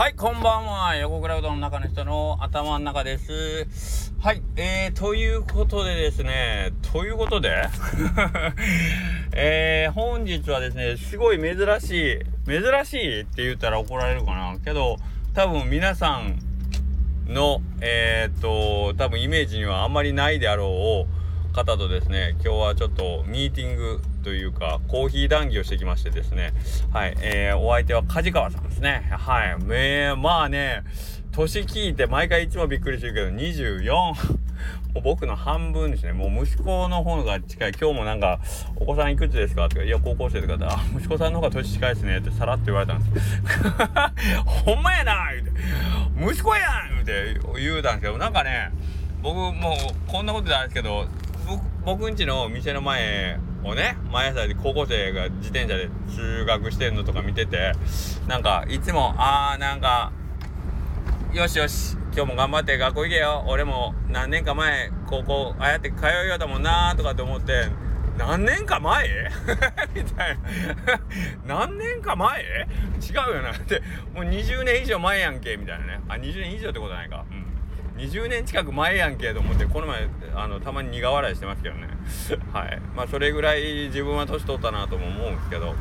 [0.00, 0.96] はい、こんばんは。
[0.96, 4.14] 横倉うどんの中の人の頭の中です。
[4.18, 7.50] はい、えー、ということでですね、ということで、
[9.36, 14.56] えー、本日はですね、すごい珍しい、珍しいって言ったら怒られるかな。
[14.64, 14.96] けど、
[15.34, 16.38] 多分皆さん
[17.28, 21.19] の、えー、っと、多分イメージにはあんまりないであろう
[21.52, 26.52] 方とですね、今日はちょっとミーティングというかコーヒー談義をしてきましてですね。
[26.92, 29.08] はい、えー、お相手は梶川さんですね。
[29.10, 30.84] はいめまあね
[31.32, 33.92] 年聞いて毎回いつもびっくりしてるけど24
[34.94, 36.12] もう僕の半分ですね。
[36.12, 37.72] もう息子の方が近い。
[37.80, 38.40] 今日もなんか
[38.76, 43.40] 「お子さんいくつですか?」とか「いや高校生」とかで「息子さんの方が年近いですね」ってさらって言われたんです。
[44.44, 48.70] ほんまやな言うて「息子やん!」言うて言うたんですけどなんかね
[49.22, 51.06] 僕もうこんなことじゃないですけど
[51.84, 57.72] 僕んちの店の前をね毎朝で高校生が自転車で通学してんのとか見てて
[58.26, 60.12] なんかいつもああなんか
[61.32, 63.44] よしよし今日も頑張って学校行けよ。
[63.46, 67.68] 俺も何年か前高校ああやって通うようだもんなとかって思って
[68.18, 69.30] 何年か前？
[69.94, 71.00] みたいな。
[71.46, 72.42] 何年か前？
[72.42, 73.52] 違うよな。
[73.52, 73.80] って
[74.12, 76.00] もう20年以上前やんけみたいなね。
[76.08, 77.24] あ20年以上ってことないか。
[77.30, 77.46] うん。
[78.00, 81.88] 20年近く前やんけと思ってこの前あのたまに苦笑いしてますけどね。
[82.52, 82.80] はい。
[82.96, 85.74] まあそれぐらい自分は年取ったなとも思うんですけど。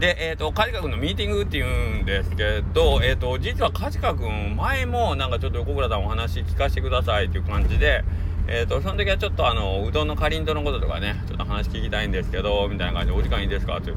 [0.00, 8.02] でえっ、ー、と梶川君のミーティングっていうんですけどえっ、ー、と実は梶川君前もなんかちょっと横倉さんお話聞かせてくださいっていう感じで
[8.48, 13.92] え、ー、と、その時はちょっとあの、うどんのかりんとのこととかね、ちょっと話聞きたいんですけど、みたいな感じで、お時間いいですかって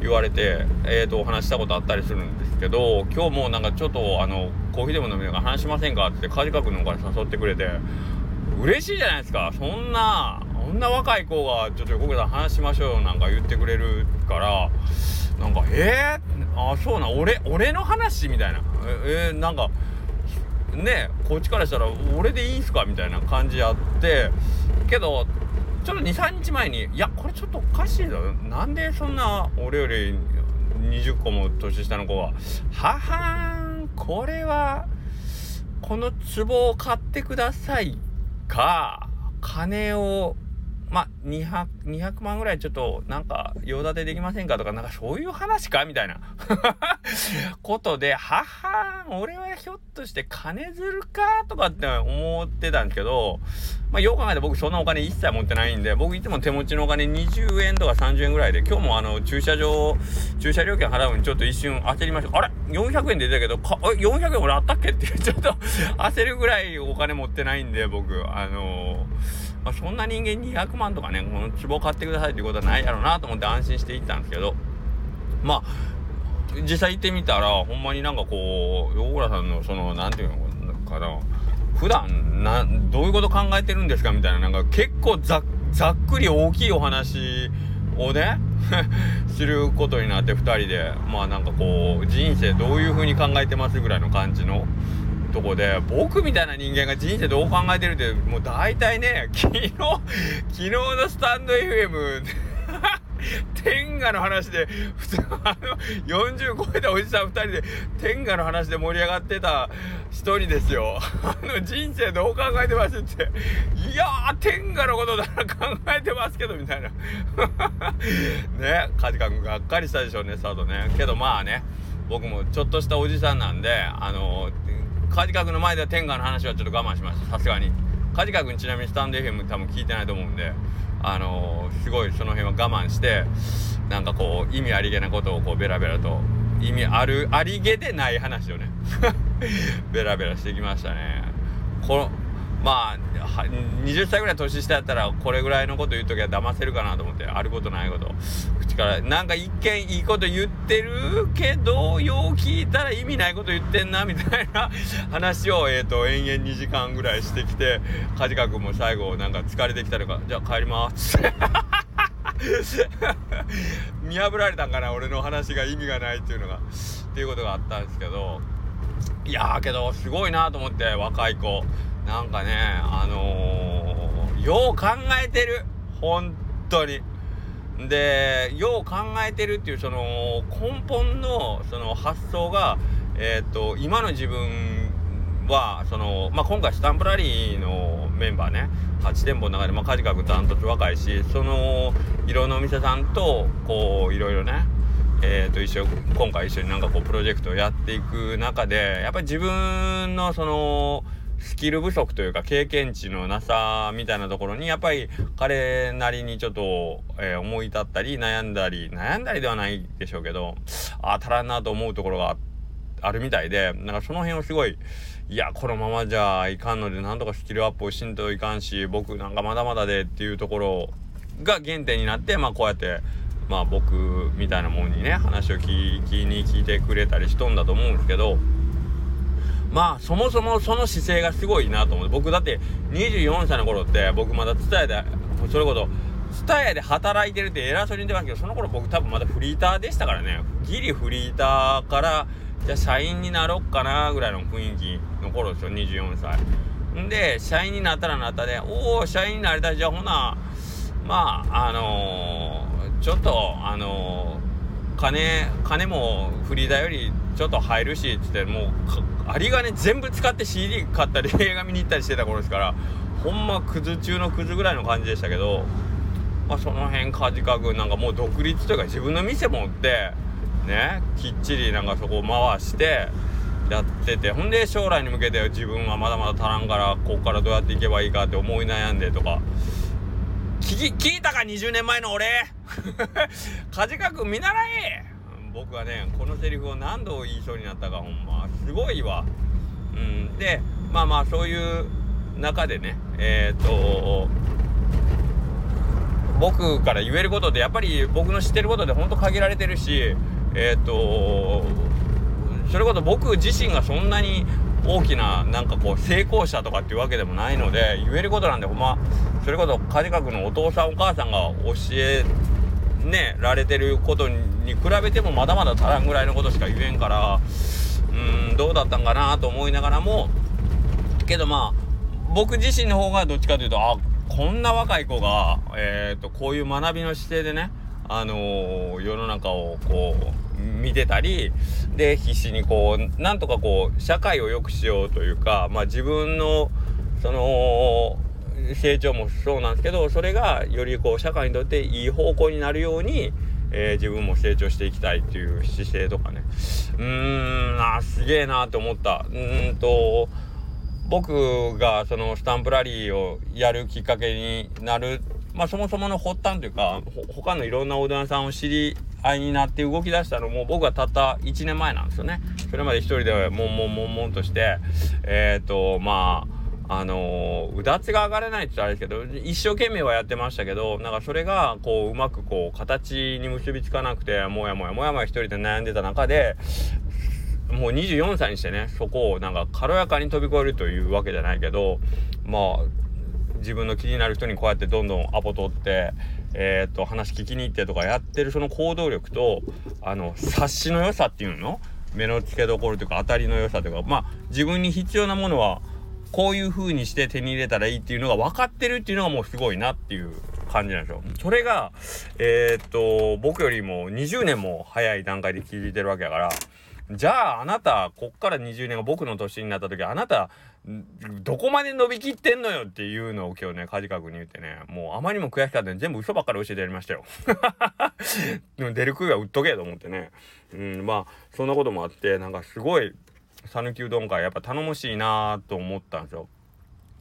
[0.00, 7.68] 言われて、え、ー、と、お話したことあったりするんですけど、今日もなんかちょっとあの、コーヒーでも飲みながら話しませんかって、カジカ君の方から誘ってくれて、
[8.60, 9.52] 嬉しいじゃないですか。
[9.56, 14.70] そんな、こんな若い子が、ちょっと横倉さん話しましょうよなんか言ってくれるから、
[15.38, 18.60] なんか、えー、あ、そうな、俺、俺の話みたいな。
[19.04, 19.68] え、えー、なんか、
[20.76, 21.86] ねこっちからしたら
[22.16, 24.30] 俺でいいんすかみたいな感じやって
[24.88, 25.26] けど
[25.84, 28.18] ちょっと23日前にいやこれちょっとおかしいぞ。
[28.48, 30.14] なんでそんな俺より
[30.80, 32.32] 20個も年下の子は
[32.72, 34.86] ははーんこれは
[35.82, 37.98] この壺を買ってください
[38.48, 39.08] か
[39.40, 40.36] 金を
[40.90, 46.20] まあ、200, 200万ぐらいちょっとなんか用立てできませんかとかなんかそういう話かみたいな。
[47.62, 53.40] ことではは俺はひょっとして金づるかとかって思ってたんですけど
[53.92, 59.96] まあよう考えて僕そんなお金一切持ってないんで僕いつも手持ちのお金20円とか30円ぐらいで今日もあの駐車場
[60.40, 62.38] 駐車料金払うのにちょっと一瞬焦りました。
[62.38, 64.90] あれ？400円で出たけどか400円俺あったっけ？
[64.90, 65.50] っていうちょっと
[65.98, 68.24] 焦るぐらいお金持ってないんで僕。
[68.28, 74.54] あのーまあ、そんな人間200万とかねこの壺買ってくださいっていうことはないやろうなと思って安心して行ったんですけど。
[75.42, 75.94] まあ
[76.62, 80.30] 実際行ってみたらほんまになんかこう横倉さんのその何て言う
[80.66, 81.18] のかな
[81.76, 87.50] 普段などういうこと考えてるんですかみたいななんか結構ざっくり大きいお話
[87.98, 88.38] をね
[89.36, 90.92] することになって2人で。
[91.10, 94.66] まあなんかこう人生どういう風に考えてますぐらいの感じの。
[95.34, 99.82] とこで僕みたいな人間が人生どう考えてるってもう大体ね昨日昨
[100.52, 102.22] 日のスタンド FM
[103.54, 107.64] 天下の話で普通あの40超えたおじさん2人で
[108.00, 109.68] 天下の話で盛り上がってた
[110.12, 110.98] 人にですよ。
[111.22, 113.30] あの人生どう考えてますって
[113.90, 116.90] いやー天下のことなら考えてますけどみたいな。
[118.60, 120.90] ね梶川君がっかりしたでしょうねスタートね。
[120.96, 121.64] けどまあね
[122.08, 124.50] 僕もちょっとしたおじさんなんであの
[125.14, 127.38] カジカ君の前では天下の話はちょっと我慢しました。
[127.38, 127.70] さすがに。
[128.16, 130.52] カジカ君ちなみにスタンド FM 多分聞いてないと思うんで
[131.02, 133.24] あのー、すごいその辺は我慢して
[133.88, 136.20] なんかこう意味ありげなことをこうベラベラと
[136.60, 138.70] 意味あるありげでない話をね
[139.92, 141.22] ベラベラしてきましたね。
[141.86, 142.10] この
[142.64, 142.98] まあ
[143.84, 148.10] 20歳ぐらい年下やったらこれぐらいのこと言う時は騙せるかなと思ってあることないこと。
[148.58, 154.70] 口からなんか一見いいこと言ってるけどよう聞いたら意味ないこと言ってんなみたいな
[155.12, 157.82] 話をえっ、ー、と延々2時間ぐらいしてきて
[158.16, 161.18] 梶川君も最後なんか疲れてきたのかじゃあ帰ります。
[161.18, 161.30] っ て
[164.02, 166.56] 見破られたんかな俺の話が意味がないっていうのが。
[166.56, 166.58] っ
[167.14, 168.40] ていうことがあったんですけど。
[169.26, 171.64] いやーけどすごいなと思って若い子
[172.06, 174.86] なんかねあのー、よう考
[175.24, 175.64] えてる。
[176.00, 176.34] 本
[176.68, 177.00] 当に。
[177.88, 178.96] でよう考
[179.26, 182.78] えてるっていうその根本のその発想が
[183.16, 184.90] えっ、ー、と今の自分
[185.48, 188.68] はその、まあ、今回スタンプラリーのメンバーね。
[189.02, 191.92] 8店舗の中で、まあ、カジカ君ダントツ若いしその
[192.26, 194.66] いろんなお店さんとこういろいろね
[195.22, 195.86] えー、と一緒
[196.16, 201.04] 今回一緒になんかこうプロジェクトをやっていく中でやっぱり自分のその
[201.44, 210.54] スキル不足というか経験値のなさみたいなところにやっぱり彼なりにちょっと、えー、思い立ったり悩んだり悩んだりではないでしょうけど
[211.02, 212.38] ああ足らんなと思うところが
[213.02, 214.78] あるみたいでなんかその辺をすごい
[215.28, 220.88] いやこのままじゃいかんのでなんとかスキルアップをしんといかんし僕なんかまだまだでっていうところ
[221.42, 223.00] が原点になってまあこうやって
[223.50, 228.38] まあ僕みたいなもんにね話を聞きに聞いてくれたりしとんだと思うんですけど
[229.74, 232.60] まあそもそもその姿勢がすごいなと思って僕だって
[232.92, 235.02] 24歳の頃って僕まだ伝えで
[235.50, 235.88] それこそ
[236.46, 240.40] 蔦屋で働いてるって偉そうに言ってますけどその頃僕多分まだフリーターでしたからね。
[240.62, 242.26] ギリフリーターから
[242.64, 247.00] じゃあ社員になろっかなぐらいの雰囲気の頃ですよ24歳。
[247.00, 249.72] んで社員になったらなったでおお社員になりた。
[249.72, 250.36] いじゃあほな
[251.04, 262.74] まああのー、ちょっとあのー、金金もフリーダーよりちょっと入るしっつってもう有り金全部使って CD 買ったり映画見に行ったりしてた頃ですから
[263.22, 265.64] ほんまクズ中のクズぐらいの感じでしたけど、
[266.48, 270.12] まあ、その辺梶川君なんかもう独立というか自分の店持って
[270.66, 273.08] ねきっちりなんかそこを回して
[273.70, 279.40] やっててほんで将来に向けて自分はまだまだ足らんからここからどうやっていけばいいかって思い悩んでとか
[280.60, 282.26] 聞聞いたか？20年前の俺？
[283.70, 285.13] 梶川君見習え！
[285.54, 289.24] 僕はねこのセリフを何度言いそうになったかほんますごいわ。
[289.94, 290.36] うん。
[290.36, 290.60] で
[290.92, 291.86] まあまあそういう
[292.36, 294.28] 中でねえっ、と
[296.40, 300.16] 僕から言えることでやっぱり僕の知ってることでほんと限られてるし
[300.56, 301.64] えっ、と
[302.72, 304.44] それこそ僕自身がそんなに
[304.84, 308.98] 大きななんかこう成功者とかっていうわけでもないので言えることなんでほんま
[309.44, 312.53] それこそカジカ君のお父さんお母さんが教えて
[313.04, 317.40] ねられてることに比べてもまだまだ足らんぐらいのことしか言えんから
[318.10, 320.28] うんどうだったんかなと思いながらも
[321.26, 321.84] けどまあ
[322.34, 323.96] 僕自身の方がどっちかというとあ
[324.28, 327.70] こんな若い子が、えーと、とこういう学びの姿勢でね
[328.08, 330.16] あのー、世の中をこ
[330.58, 331.52] う見てたり
[331.96, 336.70] で必死にこうなんとかこう社会を良くしようというかまあ自分の
[337.22, 338.18] その
[338.74, 343.32] 成長もそうなんですけどそれがよりこう社会にとっていい方向になるように、
[343.70, 346.42] えー、自分も成長していきたいっていう姿勢とかね
[346.96, 350.28] うーんあすげえなって思ったうんと
[351.08, 355.20] 僕がそのスタンプラリーをやるきっかけになる
[355.52, 357.02] まあそもそもの発端というか
[357.34, 362.40] 他のいろんなおうどん屋さんを知り合いになって動き出したのも僕はたった1年前なんですよね。
[362.70, 364.78] それまで一人でもんもんもんもんとして
[365.22, 366.53] えっ、ー、とまあ
[366.88, 376.56] あのー、うだつが上がれないって言ったらあれですけど一生懸命はやってましたけどなんかそれがこううまくこう形に結びつかなくてもやもやもやもや一人で悩んでた中で
[377.70, 382.00] もう24歳にしてねそこをなんか軽やかに飛び越えるというわけじゃないけど
[382.44, 383.04] まあ
[383.58, 386.12] 自分の気になる人にこうやってどんどんアポ取って
[386.52, 389.62] えー、っと話聞きに行ってとかやってるその行動力と
[390.02, 391.80] あの察しの良さっていうの
[392.14, 395.80] 目の付けどころというか当たりの良さというかまあ自分に必要なものは
[396.34, 400.32] こういう風にして手に入れたらいいっていうのが分かってるっていうのがもうすごいなっていう
[400.68, 401.22] 感じなんですよ。
[401.40, 401.92] それが
[402.40, 406.48] えー、っと僕よりも20年も早い段階で気づいてるわけやから
[407.12, 410.50] じゃああなたこっから20年が僕の年になった時あなた
[411.42, 417.24] どこまで伸びきってんのよっていうのを今日ね梶川君に言ってねもうあまりにも悔しかったんで全部嘘ばっかり教えてやりましたよ。
[418.76, 420.32] でも出る杭は売っとけと思ってね
[420.72, 423.14] うんまあそんなこともあってなんかすごい
[423.66, 426.48] 讃岐うどん会やっぱ頼もしいなと思ったんですよ。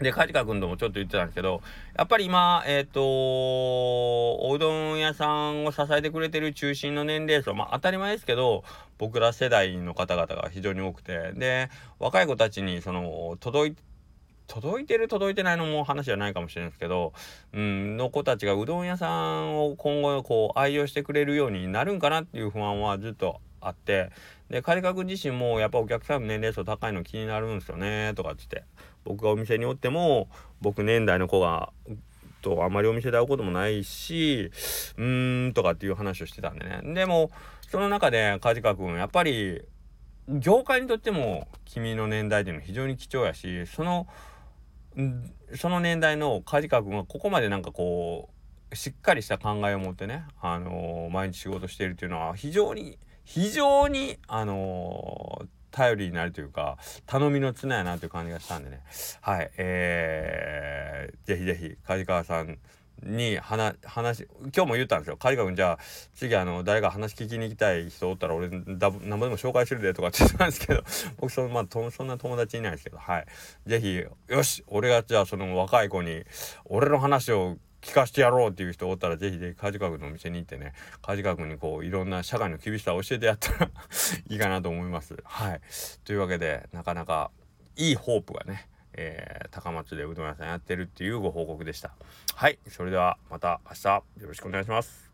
[0.00, 1.60] で、梶川君ともちょっと言ってたんですけど、
[1.96, 8.64] やっぱり今、えっ、ー、とおうどん屋さんを支えてくれてる中心の年齢層、まあ当たり前ですけど、
[8.96, 11.68] 僕ら世代の方々が非常に多くて、で、
[11.98, 13.76] 若い子たちに、その、届い
[14.50, 17.12] 届いてる届いてないのも話じゃないかもしれないですけど、
[17.52, 24.10] うん、の子たちがうどん屋さんを今後こう愛用してくれるようになるんかなっていう不安はずっとあって
[24.48, 28.64] でカリカ君自身もやっぱお客さんの年齢層高いの気になるんですよねとかっつって。
[29.04, 30.28] 僕がお店におっても
[30.60, 31.72] 僕年代の子が
[32.42, 34.50] とあんまりお店で会うこともないし
[34.96, 36.80] うーんとかっていう話をしてたんでね。
[36.94, 37.30] でも
[37.68, 39.62] その中で梶川君やっぱり
[40.28, 44.06] 業界にとっても君の年代っていうのは非常に貴重やしその
[45.54, 48.30] その年代の梶川君がここまでなんかこ
[48.72, 52.98] うしっかりした考えを持ってね、あのー、毎日仕事しているっていうのは非常に
[53.30, 58.82] 非常にあのー頼りになるというか頼みの綱やなという感じがしたんでね。
[59.20, 62.58] はいえー、ぜひぜひ梶川さん
[63.04, 65.78] に話話今日も言ったんですよ「カリカ君じゃあ
[66.16, 70.82] 次あの誰か話聞きに行きたい人おったら俺だ何ぼでも紹介するで」とかって言ったんですけど
[71.18, 73.26] 僕その、まあ、そんな友達いないですけどはい。
[73.64, 76.24] 是非よし俺がじゃあその若い子に
[76.64, 80.72] 俺の話を聞かしてやろうっていう人おったらぜひぜひカジカ君のお店に行ってね
[81.02, 83.70] カジカ君にこういろんな社会の厳しさを教えてやったら
[84.28, 85.16] いいかなと思います。
[85.24, 85.60] はい
[86.04, 87.30] というわけでなかなか
[87.76, 91.92] いいホープがねえー、高松でうどん屋さんやってるっていうご報告でした。
[92.34, 95.09] はい、それではまた明日よろしくお願いします。